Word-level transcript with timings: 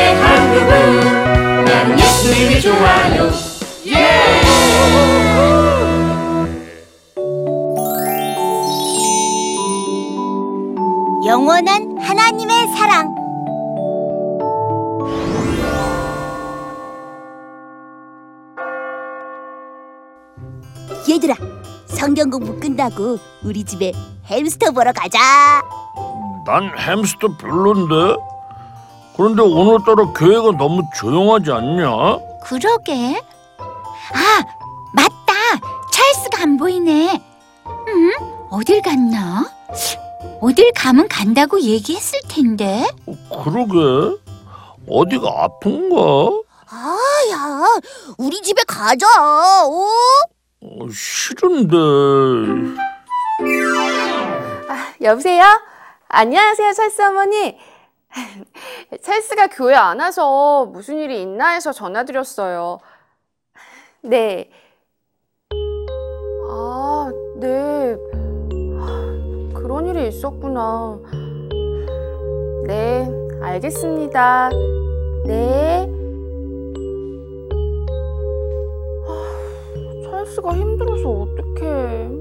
기억해 0.00 0.12
한국은 0.14 1.64
나는 1.64 1.98
예수님이 1.98 2.60
좋아요 2.60 3.30
예! 3.86 4.40
영원한 11.26 11.98
하나님의 12.00 12.66
사랑 12.68 13.14
얘들아 21.08 21.34
성경 21.86 22.30
공부 22.30 22.58
끝나고 22.58 23.18
우리 23.44 23.64
집에 23.64 23.92
햄스터 24.26 24.70
보러 24.72 24.92
가자 24.92 25.18
난 26.46 26.72
햄스터 26.78 27.36
별론데. 27.36 28.29
그런데 29.20 29.42
오늘따라 29.42 30.14
교회가 30.14 30.52
너무 30.56 30.82
조용하지 30.96 31.52
않냐? 31.52 31.90
그러게. 32.42 33.22
아, 34.14 34.42
맞다. 34.94 35.34
찰스가 35.92 36.44
안 36.44 36.56
보이네. 36.56 37.22
음, 37.66 38.12
어딜 38.48 38.80
갔나? 38.80 39.44
어딜 40.40 40.72
가면 40.74 41.08
간다고 41.08 41.60
얘기했을 41.60 42.18
텐데. 42.30 42.82
어, 43.06 43.42
그러게. 43.44 44.16
어디가 44.88 45.28
아픈가? 45.28 46.40
아 46.70 46.96
야 47.30 47.64
우리 48.16 48.40
집에 48.40 48.62
가자 48.66 49.06
어? 49.66 49.86
어, 50.62 50.88
싫은데. 50.90 51.76
여보세요? 55.02 55.44
안녕하세요, 56.08 56.72
찰스 56.72 57.02
어머니. 57.02 57.58
찰스가 59.02 59.48
교회 59.48 59.74
안 59.74 60.00
와서 60.00 60.66
무슨 60.66 60.98
일이 60.98 61.22
있나 61.22 61.50
해서 61.50 61.72
전화드렸어요. 61.72 62.78
네. 64.02 64.50
아, 66.48 67.10
네. 67.36 67.96
아, 68.80 69.52
그런 69.54 69.86
일이 69.86 70.08
있었구나. 70.08 70.98
네, 72.66 73.08
알겠습니다. 73.42 74.50
네. 75.26 75.86
아, 79.06 80.10
찰스가 80.10 80.54
힘들어서 80.54 81.08
어떡해. 81.08 82.19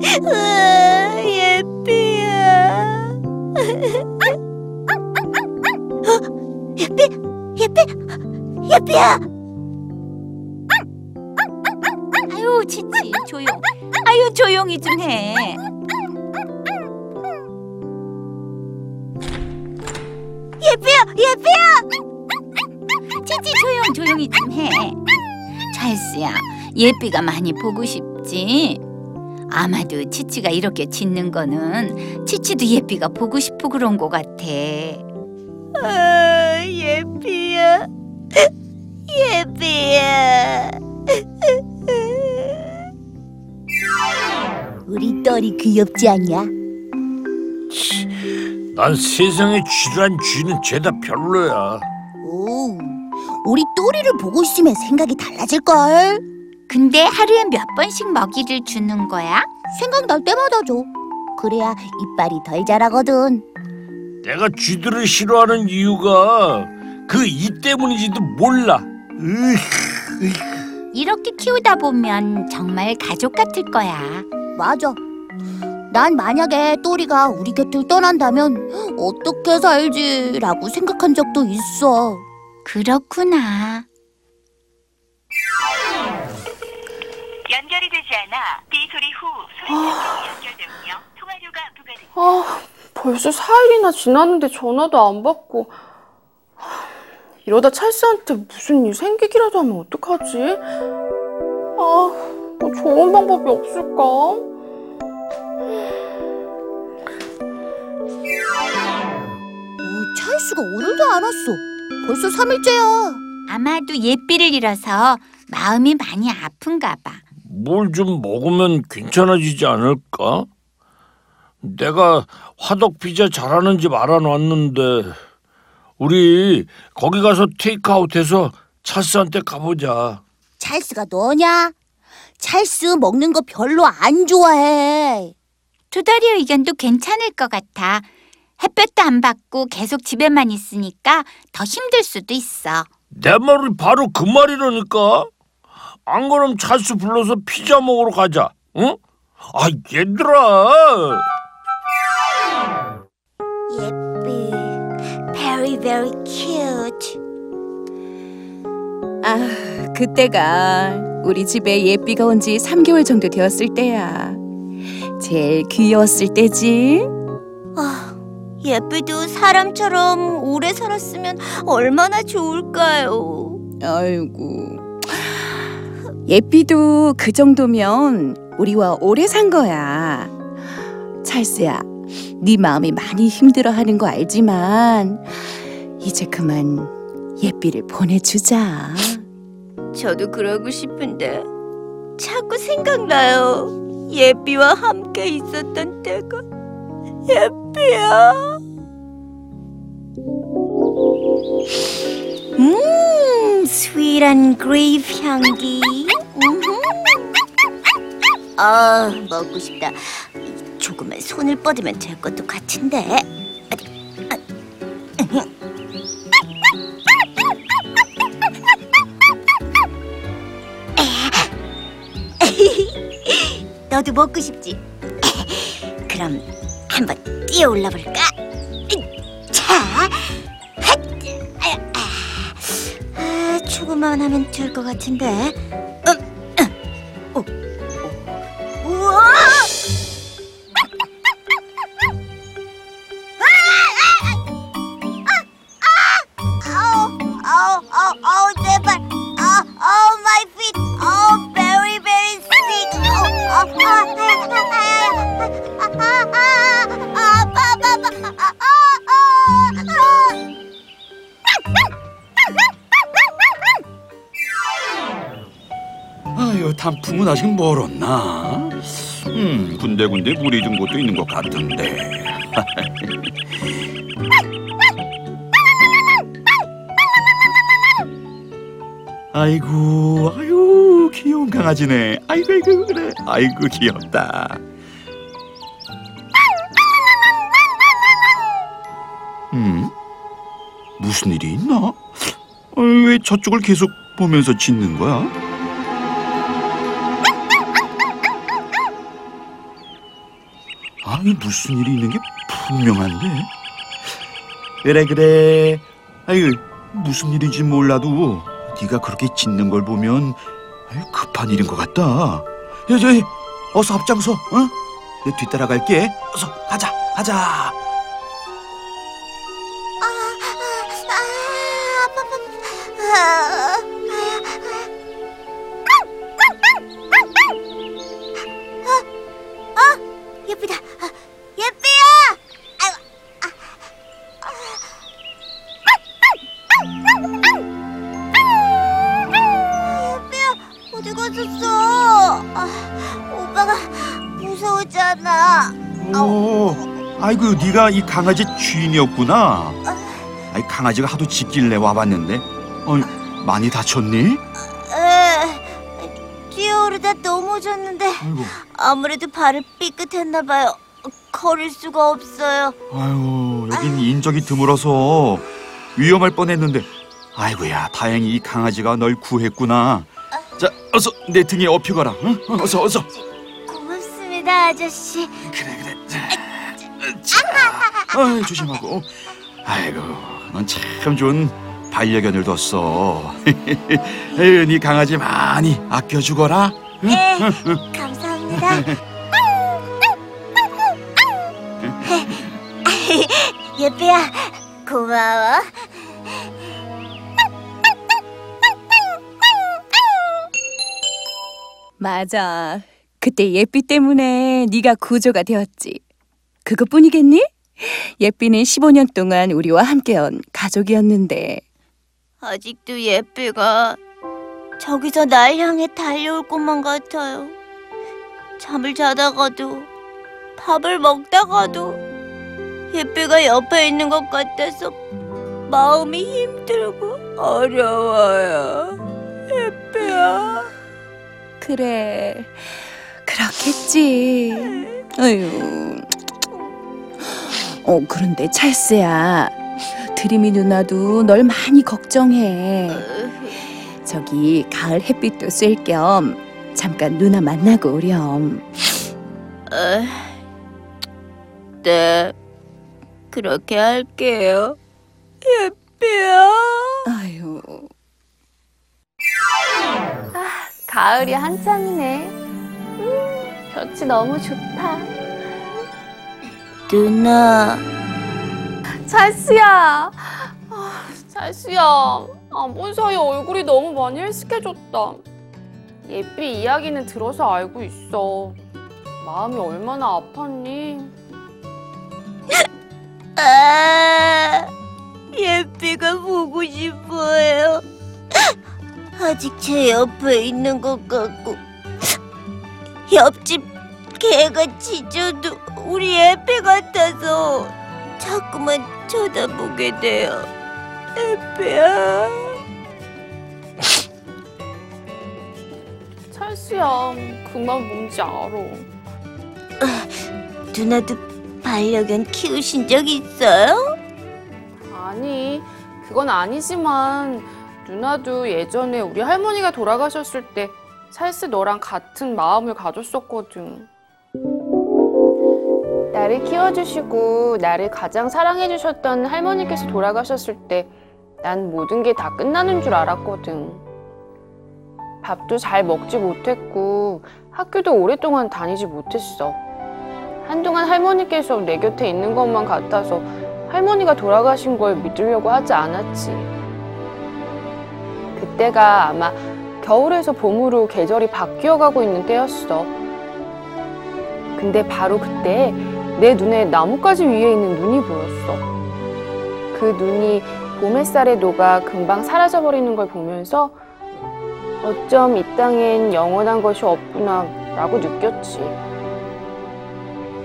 으아, 0.00 1.22
예삐야 1.24 3.12
예삐 6.78 7.02
예삐 7.58 7.80
예삐야 8.72 9.20
아유, 12.34 12.64
치치, 12.66 13.12
조용. 13.28 13.46
아유, 14.06 14.30
조용히 14.34 14.78
좀 14.78 14.98
해. 15.00 15.34
예삐야 20.60 20.96
예삐야 21.16 21.80
치치, 23.24 23.52
조용, 23.60 23.82
조용히 23.94 24.28
좀 24.28 24.52
해. 24.52 24.70
찰스야, 25.74 26.34
예삐가 26.76 27.22
많이 27.22 27.52
보고 27.52 27.84
싶 27.84 28.02
지? 28.24 28.80
아마도 29.50 30.08
치치가 30.10 30.50
이렇게 30.50 30.86
짖는 30.86 31.30
거는 31.30 32.26
치치도 32.26 32.66
예삐가 32.66 33.08
보고 33.08 33.40
싶어 33.40 33.68
그런 33.68 33.96
거 33.96 34.08
같아. 34.08 34.44
아, 35.82 36.64
예삐야 36.64 37.86
예삐야 39.16 40.70
우리 44.86 45.22
딸이 45.22 45.56
귀엽지 45.58 46.08
않냐? 46.08 46.44
난 48.74 48.94
세상에 48.94 49.62
쥐란 49.64 50.16
쥐는 50.18 50.62
죄다 50.62 50.90
별로야. 51.02 51.78
오, 52.24 52.78
우리 53.46 53.62
또리를 53.76 54.12
보고 54.20 54.42
있으면 54.42 54.74
생각이 54.74 55.14
달라질걸 55.16 56.37
근데 56.68 57.02
하루에 57.02 57.44
몇 57.50 57.60
번씩 57.76 58.12
먹이를 58.12 58.60
주는 58.64 59.08
거야? 59.08 59.42
생각날 59.80 60.22
때마다 60.24 60.60
줘 60.66 60.82
그래야 61.40 61.74
이빨이 62.02 62.40
덜 62.44 62.64
자라거든 62.66 63.42
내가 64.24 64.48
쥐들을 64.56 65.06
싫어하는 65.06 65.68
이유가 65.68 66.66
그 67.08 67.24
이 67.26 67.48
때문인지도 67.62 68.20
몰라. 68.36 68.82
이렇게 70.92 71.30
키우다 71.38 71.76
보면 71.76 72.48
정말 72.50 72.94
가족 72.96 73.32
같을 73.32 73.64
거야. 73.70 73.98
맞아 74.58 74.92
난 75.92 76.16
만약에 76.16 76.76
또리가 76.84 77.28
우리 77.28 77.52
곁을 77.52 77.88
떠난다면 77.88 78.70
어떻게 78.98 79.58
살지라고 79.58 80.68
생각한 80.68 81.14
적도 81.14 81.44
있어 81.46 82.14
그렇구나. 82.66 83.84
연결이 87.58 87.88
되지 87.88 88.08
않아 88.14 88.60
비 88.70 88.88
소리 88.90 89.10
후 89.12 89.26
소리창으로 89.58 90.26
연결되며 90.28 91.02
통화료가 91.18 91.60
부과됩니다. 91.76 92.12
아, 92.14 92.60
벌써 92.94 93.30
4일이나 93.30 93.92
지났는데 93.92 94.48
전화도 94.48 94.96
안 95.08 95.22
받고. 95.24 95.70
하, 96.54 96.86
이러다 97.46 97.70
찰스한테 97.70 98.34
무슨 98.34 98.86
일 98.86 98.94
생기기라도 98.94 99.58
하면 99.60 99.80
어떡하지? 99.80 100.38
아, 100.40 101.80
뭐 102.60 102.72
좋은 102.76 103.10
방법이 103.12 103.50
없을까? 103.50 104.02
오, 109.80 110.14
찰스가 110.14 110.62
오늘도 110.62 111.04
안 111.10 111.22
왔어 111.24 111.36
벌써 112.06 112.28
3일째야 112.28 113.50
아마도 113.50 113.96
예삐를 113.96 114.52
잃어서 114.54 115.16
마음이 115.50 115.94
많이 115.94 116.30
아픈가 116.30 116.94
봐. 117.02 117.12
뭘 117.50 117.90
좀 117.92 118.20
먹으면 118.20 118.82
괜찮아지지 118.90 119.66
않을까? 119.66 120.44
내가 121.60 122.26
화덕 122.58 122.98
피자 122.98 123.28
잘하는 123.28 123.78
집 123.78 123.92
알아놨는데 123.92 124.80
우리 125.98 126.66
거기 126.94 127.20
가서 127.20 127.46
테이크아웃해서 127.58 128.52
찰스한테 128.82 129.40
가보자. 129.44 130.22
찰스가 130.58 131.06
너냐? 131.10 131.72
찰스 132.38 132.96
먹는 133.00 133.32
거 133.32 133.40
별로 133.46 133.84
안 133.84 134.26
좋아해 134.26 135.34
투덜이 135.90 136.26
의견도 136.38 136.74
괜찮을 136.74 137.30
것 137.32 137.50
같아. 137.50 138.00
햇볕도 138.62 139.02
안 139.02 139.20
받고 139.20 139.66
계속 139.66 140.04
집에만 140.04 140.50
있으니까 140.50 141.24
더 141.52 141.64
힘들 141.64 142.02
수도 142.04 142.34
있어. 142.34 142.84
내 143.08 143.36
말이 143.38 143.74
바로 143.76 144.08
그 144.08 144.24
말이라니까. 144.24 145.26
안 146.10 146.28
그럼 146.28 146.56
찰스 146.56 146.94
불러서 146.96 147.36
피자 147.44 147.80
먹으러 147.80 148.10
가자. 148.10 148.48
응? 148.76 148.96
아 149.54 149.68
얘들아. 149.92 151.20
예삐 153.72 154.50
very 155.32 155.76
very 155.78 156.10
cute 156.26 157.20
아, 159.24 159.92
그때가 159.94 160.94
우리 161.24 161.44
집에 161.46 161.84
예삐가 161.84 162.24
온 162.24 162.40
지 162.40 162.56
3개월 162.56 163.04
정도 163.04 163.28
되었을 163.28 163.74
때야. 163.74 164.32
제일 165.20 165.64
귀여웠을 165.68 166.28
때지. 166.28 167.02
아, 167.76 168.14
예삐도 168.64 169.26
사람처럼 169.26 170.42
오래 170.44 170.72
살았으면 170.72 171.38
얼마나 171.66 172.22
좋을까요? 172.22 173.58
아이고. 173.82 174.87
예삐도 176.28 177.14
그 177.16 177.32
정도면 177.32 178.36
우리와 178.58 178.98
오래 179.00 179.26
산 179.26 179.48
거야. 179.48 180.28
찰스야, 181.24 181.80
네 182.42 182.56
마음이 182.58 182.92
많이 182.92 183.28
힘들어하는 183.28 183.96
거 183.96 184.06
알지만 184.06 185.24
이제 186.00 186.26
그만 186.26 186.86
예삐를 187.42 187.86
보내주자. 187.86 188.90
저도 189.94 190.30
그러고 190.30 190.68
싶은데 190.68 191.42
자꾸 192.18 192.58
생각나요. 192.58 194.08
예삐와 194.10 194.74
함께 194.74 195.28
있었던 195.28 196.02
때가 196.02 196.42
예삐야. 197.28 198.58
음, 202.58 203.64
sweet한 203.66 204.58
grape 204.58 205.22
향기. 205.22 205.80
아, 208.60 209.08
먹고 209.30 209.56
싶다. 209.58 209.92
조금만 210.78 211.20
손을 211.20 211.54
뻗으면 211.56 211.96
될 211.98 212.20
것도 212.20 212.44
같은데. 212.46 213.06
너도 223.90 224.12
먹고 224.12 224.40
싶지? 224.40 224.78
그럼 226.08 226.40
한번 226.88 227.16
뛰어 227.46 227.70
올라 227.70 227.88
볼까? 227.90 228.12
자, 229.50 229.74
핫! 229.74 230.10
아, 231.94 233.20
아, 233.20 233.58
조금만 233.68 234.20
하면 234.20 234.50
될 234.50 234.72
것 234.72 234.82
같은데. 234.84 235.26
음, 236.06 236.54
음. 236.60 237.32
오, 237.34 237.44
아유, 266.38 266.72
단풍은 266.76 267.26
아직 267.26 267.52
멀었나? 267.52 268.68
음, 269.26 269.76
군데군데 269.80 270.34
물이 270.34 270.62
든 270.62 270.78
곳도 270.78 270.96
있는 270.96 271.16
것 271.16 271.26
같은데. 271.26 271.98
아이고, 279.32 280.32
아유, 280.36 281.10
귀여운 281.12 281.50
강아지네. 281.50 282.18
아이고, 282.28 282.52
아이고, 282.52 282.86
그래. 282.86 283.10
아이고, 283.26 283.66
귀엽다. 283.72 284.58
음, 289.54 289.88
무슨 291.00 291.32
일이 291.32 291.54
있나? 291.54 291.76
어, 291.76 291.94
왜 292.76 293.18
저쪽을 293.24 293.60
계속 293.60 293.90
보면서 294.16 294.56
짖는 294.56 294.98
거야? 294.98 295.47
아니 301.18 301.34
무슨 301.34 301.76
일이 301.78 301.94
있는 301.94 302.10
게 302.10 302.18
분명한데? 302.68 303.26
그래 304.84 305.04
그래. 305.04 305.80
아유 306.26 306.52
무슨 306.92 307.32
일인지 307.32 307.64
몰라도 307.64 308.40
네가 308.80 308.98
그렇게 308.98 309.26
짖는 309.34 309.68
걸 309.68 309.84
보면 309.84 310.32
급한 311.12 311.50
일인 311.50 311.66
것 311.66 311.74
같다. 311.74 312.02
야, 312.90 312.98
저, 313.00 313.08
어서 313.74 313.94
앞장서 313.94 314.32
어? 314.32 314.36
내 315.26 315.36
뒤따라갈게. 315.40 316.08
어서 316.34 316.54
가자 316.68 316.88
가자 317.16 317.72
아이고 347.28 347.52
네가 347.52 347.90
이 347.90 348.00
강아지 348.06 348.42
주인이었구나 348.58 349.70
아이 350.54 350.62
강아지가 350.66 351.06
하도 351.06 351.26
짖길래 351.26 351.76
와봤는데 351.76 352.36
어, 352.86 352.94
많이 353.44 353.68
다쳤니? 353.68 354.18
에, 354.18 354.36
뛰어오르다 356.48 357.12
넘어졌는데 357.22 358.06
아이고 358.06 358.44
아무래도 358.78 359.26
발을 359.26 359.62
삐끗했나 359.78 360.40
봐요. 360.40 360.74
걸을 361.30 361.70
수가 361.70 362.10
없어요. 362.12 362.72
아유, 362.94 363.68
여긴 363.72 363.98
인적이 363.98 364.40
드물어서 364.40 365.38
위험할 365.96 366.30
뻔했는데. 366.30 366.82
아이고야, 367.36 367.88
다행히 367.88 368.30
이 368.30 368.40
강아지가 368.40 368.96
널 368.96 369.14
구했구나. 369.14 370.04
자, 370.58 370.70
어서 370.92 371.10
내 371.28 371.42
등에 371.44 371.66
업혀가라. 371.66 372.14
응? 372.22 372.38
어, 372.48 372.54
어서, 372.62 372.82
어서. 372.82 373.04
고맙습니다, 373.66 374.68
아저씨. 374.68 375.28
그래, 375.52 375.76
그래. 375.82 375.87
어이, 378.16 378.42
조심하고. 378.42 379.02
아이고, 379.64 380.00
넌 380.52 380.66
참 380.66 381.16
좋은 381.16 381.48
반려견을 381.90 382.44
뒀어. 382.44 383.34
에휴, 384.38 384.64
네 384.66 384.78
강아지 384.78 385.16
많이 385.16 385.76
아껴주거라. 385.90 386.72
응? 387.04 387.08
네, 387.08 387.38
감사합니다. 387.96 388.80
예삐야, 393.78 394.30
고마워. 394.88 395.62
맞아. 401.98 402.80
그때 403.20 403.50
예삐 403.52 403.82
때문에 403.82 404.66
네가 404.70 404.94
구조가 404.96 405.42
되었지. 405.42 405.98
그것뿐이겠니? 406.64 407.42
예삐는 408.20 408.62
15년 408.62 409.12
동안 409.14 409.50
우리와 409.50 409.82
함께한 409.82 410.42
가족이었는데 410.52 411.60
아직도 412.40 413.00
예삐가 413.00 413.96
저기서 414.80 415.26
날 415.26 415.56
향해 415.58 415.86
달려올 415.88 416.46
것만 416.46 416.82
같아요. 416.82 417.48
잠을 418.60 418.94
자다가도 418.94 419.82
밥을 420.56 420.98
먹다가도 420.98 422.08
예삐가 422.94 423.44
옆에 423.44 423.88
있는 423.88 424.08
것 424.08 424.28
같아서 424.30 424.92
마음이 425.70 426.24
힘들고 426.24 427.18
어려워요. 427.36 428.98
예삐야. 429.50 430.64
그래 431.60 432.44
그렇겠지. 433.24 434.52
어휴. 435.18 436.00
어 437.88 438.02
그런데 438.06 438.50
찰스야 438.50 439.48
드림이 440.14 440.50
누나도 440.50 441.22
널 441.22 441.42
많이 441.42 441.82
걱정해. 441.82 442.90
저기 444.04 444.66
가을 444.70 445.00
햇빛도 445.00 445.48
쐴 445.48 445.74
겸 445.84 446.36
잠깐 446.74 447.16
누나 447.16 447.40
만나고 447.40 447.94
오렴. 447.94 448.60
에, 449.72 450.06
네, 451.82 452.32
그렇게 453.30 453.78
할게요. 453.78 454.76
예삐야. 455.46 456.50
아유. 457.06 457.62
가을이 460.86 461.32
한참이네. 461.32 462.28
음, 462.28 463.08
볕이 463.74 464.04
너무 464.04 464.38
좋다. 464.42 465.27
누나, 466.90 467.76
찰스야. 469.06 470.10
아, 470.70 471.02
찰스야. 471.28 472.26
안본 472.50 472.94
사이에 472.94 473.16
얼굴이 473.16 473.62
너무 473.64 473.92
많이 473.92 474.18
헬스케졌다. 474.20 475.12
예삐 476.08 476.62
이야기는 476.62 477.04
들어서 477.04 477.50
알고 477.52 477.82
있어. 477.82 478.54
마음이 479.26 479.56
얼마나 479.58 480.18
아팠니? 480.18 481.06
아, 483.36 484.66
예삐가 485.36 486.20
보고 486.20 486.64
싶어요. 486.64 487.82
아직 489.20 489.52
제 489.60 489.90
옆에 489.90 490.42
있는 490.46 490.80
것 490.80 491.06
같고 491.06 491.54
옆집 493.12 493.62
개가 494.18 494.78
짖어도 494.78 495.58
우리 495.88 496.14
예삐 496.14 496.60
같아서 496.60 497.66
자꾸만 498.18 498.84
쳐다보게 499.08 499.98
돼요. 500.00 500.38
예삐야. 501.16 502.28
찰스야, 506.30 507.14
그말 507.50 507.80
뭔지 507.80 508.20
알아. 508.20 508.50
누나도 510.76 511.16
반려견 511.62 512.24
키우신 512.24 512.86
적 512.86 513.08
있어요? 513.08 513.96
아니, 514.92 515.62
그건 516.06 516.28
아니지만 516.28 517.42
누나도 517.86 518.50
예전에 518.50 519.00
우리 519.00 519.22
할머니가 519.22 519.70
돌아가셨을 519.70 520.48
때 520.52 520.68
찰스 521.10 521.46
너랑 521.46 521.80
같은 521.80 522.36
마음을 522.36 522.74
가졌었거든. 522.74 523.88
나를 526.18 526.42
키워주시고 526.42 527.58
나를 527.60 527.90
가장 527.90 528.28
사랑해주셨던 528.28 529.26
할머니께서 529.26 529.86
돌아가셨을 529.86 530.56
때 530.68 530.86
난 531.40 531.70
모든 531.70 532.02
게 532.02 532.12
다 532.14 532.34
끝나는 532.36 532.82
줄 532.82 532.92
알았거든. 532.92 533.70
밥도 535.22 535.56
잘 535.58 535.84
먹지 535.84 536.18
못했고 536.18 537.22
학교도 537.52 537.94
오랫동안 537.94 538.50
다니지 538.50 538.86
못했어. 538.86 539.54
한동안 540.48 540.88
할머니께서 540.88 541.58
내 541.58 541.76
곁에 541.78 542.08
있는 542.08 542.34
것만 542.34 542.64
같아서 542.64 543.22
할머니가 543.68 544.16
돌아가신 544.16 544.76
걸 544.78 544.96
믿으려고 544.96 545.48
하지 545.48 545.72
않았지. 545.72 546.32
그때가 548.40 549.10
아마 549.10 549.32
겨울에서 549.82 550.32
봄으로 550.32 550.88
계절이 550.88 551.30
바뀌어가고 551.30 552.02
있는 552.02 552.26
때였어. 552.26 552.84
근데 554.58 554.84
바로 554.88 555.20
그때 555.20 555.72
내 556.20 556.34
눈에 556.34 556.64
나뭇가지 556.64 557.24
위에 557.24 557.52
있는 557.52 557.76
눈이 557.76 558.00
보였어. 558.02 558.56
그 559.78 559.94
눈이 559.96 560.42
봄 560.80 560.96
햇살에 560.96 561.36
녹아 561.36 561.80
금방 561.80 562.24
사라져버리는 562.24 562.96
걸 562.96 563.06
보면서 563.06 563.70
어쩜 564.84 565.36
이 565.36 565.44
땅엔 565.56 566.12
영원한 566.12 566.60
것이 566.60 566.84
없구나 566.84 567.46
라고 567.76 567.98
느꼈지. 567.98 568.58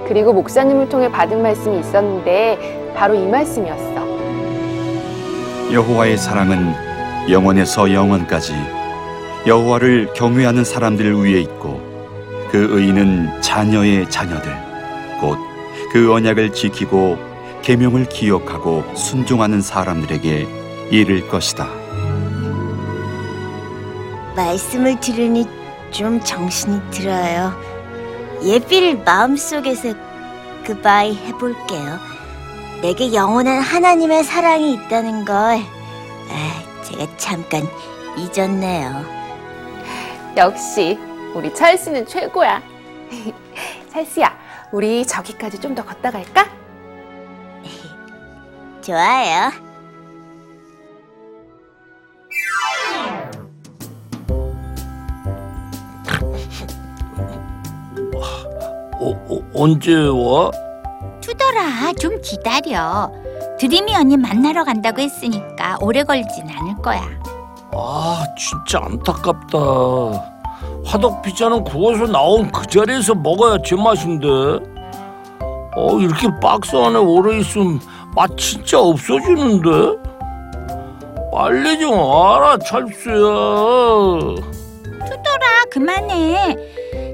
그리고 0.08 0.32
목사님을 0.34 0.90
통해 0.90 1.10
받은 1.10 1.42
말씀이 1.42 1.80
있었는데 1.80 2.94
바로 2.96 3.16
이 3.16 3.26
말씀이었어. 3.26 4.04
여호와의 5.72 6.18
사랑은 6.18 6.72
영원에서 7.32 7.92
영원까지 7.92 8.54
여호와를 9.48 10.14
경외하는 10.14 10.64
사람들 10.64 11.16
위에 11.16 11.40
있고 11.42 11.80
그 12.52 12.68
의인은 12.70 13.42
자녀의 13.42 14.08
자녀들 14.12 14.52
곧 14.52 14.73
그 15.94 16.12
언약을 16.12 16.54
지키고 16.54 17.20
계명을 17.62 18.06
기억하고 18.06 18.84
순종하는 18.96 19.62
사람들에게 19.62 20.48
이를 20.90 21.28
것이다. 21.28 21.70
말씀을 24.36 25.00
들으니 25.00 25.46
좀 25.92 26.20
정신이 26.20 26.82
들어요. 26.90 27.54
예삐를 28.44 29.04
마음속에서 29.06 29.94
그바이 30.66 31.16
해볼게요. 31.16 32.00
내게 32.82 33.14
영원한 33.14 33.60
하나님의 33.60 34.24
사랑이 34.24 34.74
있다는 34.74 35.26
걸 35.26 35.36
아, 35.38 36.84
제가 36.84 37.06
잠깐 37.18 37.62
잊었네요. 38.18 39.06
역시 40.38 40.98
우리 41.36 41.54
찰스는 41.54 42.08
최고야. 42.08 42.64
찰스야, 43.94 44.36
우리 44.74 45.06
저기까지 45.06 45.60
좀 45.62 45.76
더 45.76 45.86
걷다 45.86 46.12
갈까? 46.12 46.46
좋아요. 48.82 49.52
어, 59.00 59.10
어, 59.30 59.40
언제 59.54 59.94
와? 59.96 60.52
투덜아, 61.22 61.94
좀 62.00 62.20
기다려. 62.22 63.12
드림이 63.60 63.96
언니 63.96 64.18
만나러 64.18 64.64
간다고 64.64 65.02
했으니까 65.02 65.78
오래 65.82 66.04
걸진 66.04 66.50
않을 66.50 66.76
거야. 66.82 67.02
아 67.76 68.24
진짜 68.38 68.86
안타깝다 68.86 69.58
화덕 70.94 71.24
피자는 71.24 71.64
구워서 71.64 72.06
나온 72.06 72.52
그 72.52 72.68
자리에서 72.68 73.16
먹어야 73.16 73.58
제맛인데. 73.66 74.28
어 75.76 76.00
이렇게 76.00 76.28
박스 76.40 76.76
안에 76.76 77.00
오래 77.00 77.40
있으면 77.40 77.80
맛 78.16 78.38
진짜 78.38 78.80
없어지는데? 78.80 79.70
빨리 81.34 81.80
좀 81.80 81.98
와라 81.98 82.60
찰스야. 82.60 83.16
투덜아, 84.86 85.66
그만해. 85.72 86.56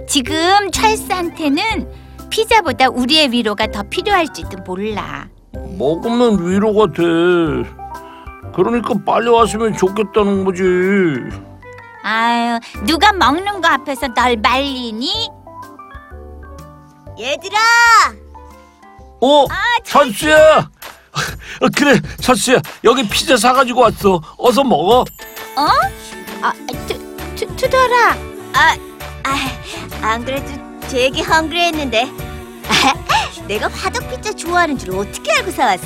지금 0.09 0.35
찰스한테는 0.73 1.89
피자보다 2.29 2.89
우리의 2.89 3.31
위로가 3.31 3.67
더 3.67 3.81
필요할지도 3.83 4.57
몰라. 4.67 5.29
먹으면 5.77 6.45
위로가 6.45 6.87
돼. 6.87 7.03
그러니까 8.53 8.93
빨리 9.05 9.29
왔으면 9.29 9.77
좋겠다는 9.77 10.43
거지 10.43 10.63
아유, 12.03 12.59
누가 12.85 13.11
먹는 13.11 13.61
거 13.61 13.67
앞에서 13.67 14.07
널 14.13 14.37
말리니? 14.37 15.29
얘들아! 17.19 17.57
어 19.21 19.45
찰스야! 19.83 20.69
어, 21.61 21.67
그래 21.75 21.99
찰스야. 22.21 22.59
여기 22.85 23.07
피자 23.07 23.35
사가지고 23.35 23.81
왔어. 23.81 24.21
어서 24.37 24.63
먹어. 24.63 25.03
아, 26.41 26.53
투, 26.87 27.35
투, 27.35 27.55
투덜아. 27.57 28.15
아, 28.53 28.75
안 30.01 30.23
그래도 30.23 30.47
되게 30.87 31.21
hungry했는데 31.21 32.28
내가 33.47 33.67
화덕 33.67 34.07
피자 34.09 34.31
좋아하는 34.33 34.77
줄 34.77 34.95
어떻게 34.95 35.31
알고 35.33 35.51
사왔어? 35.51 35.83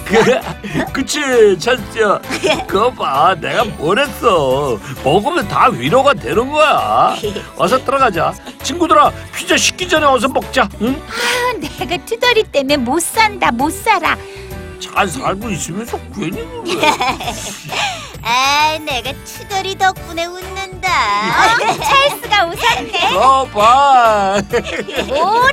그치 0.91 1.57
찰스야 1.57 2.19
그거 2.67 2.91
봐 2.91 3.35
내가 3.39 3.63
뭐랬어 3.63 4.77
먹으면 5.03 5.47
다 5.47 5.67
위로가 5.69 6.13
되는 6.13 6.49
거야 6.51 7.15
어서 7.57 7.83
들어가자 7.83 8.33
친구들아 8.63 9.11
피자 9.35 9.55
식기 9.55 9.87
전에 9.87 10.05
어서 10.05 10.27
먹자 10.27 10.67
응? 10.81 11.01
내가 11.59 11.97
투덜이 12.05 12.43
때문에 12.43 12.77
못 12.77 12.99
산다, 13.01 13.51
못 13.51 13.69
살아. 13.71 14.17
잘 14.79 15.07
살고 15.07 15.49
있으면서 15.51 15.97
괜히 16.13 16.43
그래 16.65 16.91
아, 18.21 18.77
내가 18.79 19.11
투덜이 19.25 19.77
덕분에 19.77 20.25
웃는다. 20.25 20.89
어? 20.89 21.73
찰스가 21.83 22.45
웃었네. 22.45 23.15
어, 23.15 23.45
봐. 23.45 24.35
어, 24.35 24.41
맞다. 24.41 25.52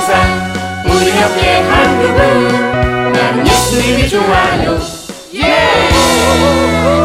항상 0.00 0.82
우리 0.86 1.10
옆에 1.10 1.60
한 1.60 2.00
그분 2.00 3.12
나는 3.12 3.46
예수님이 3.46 4.08
좋아요 4.08 4.78
예 5.34 6.99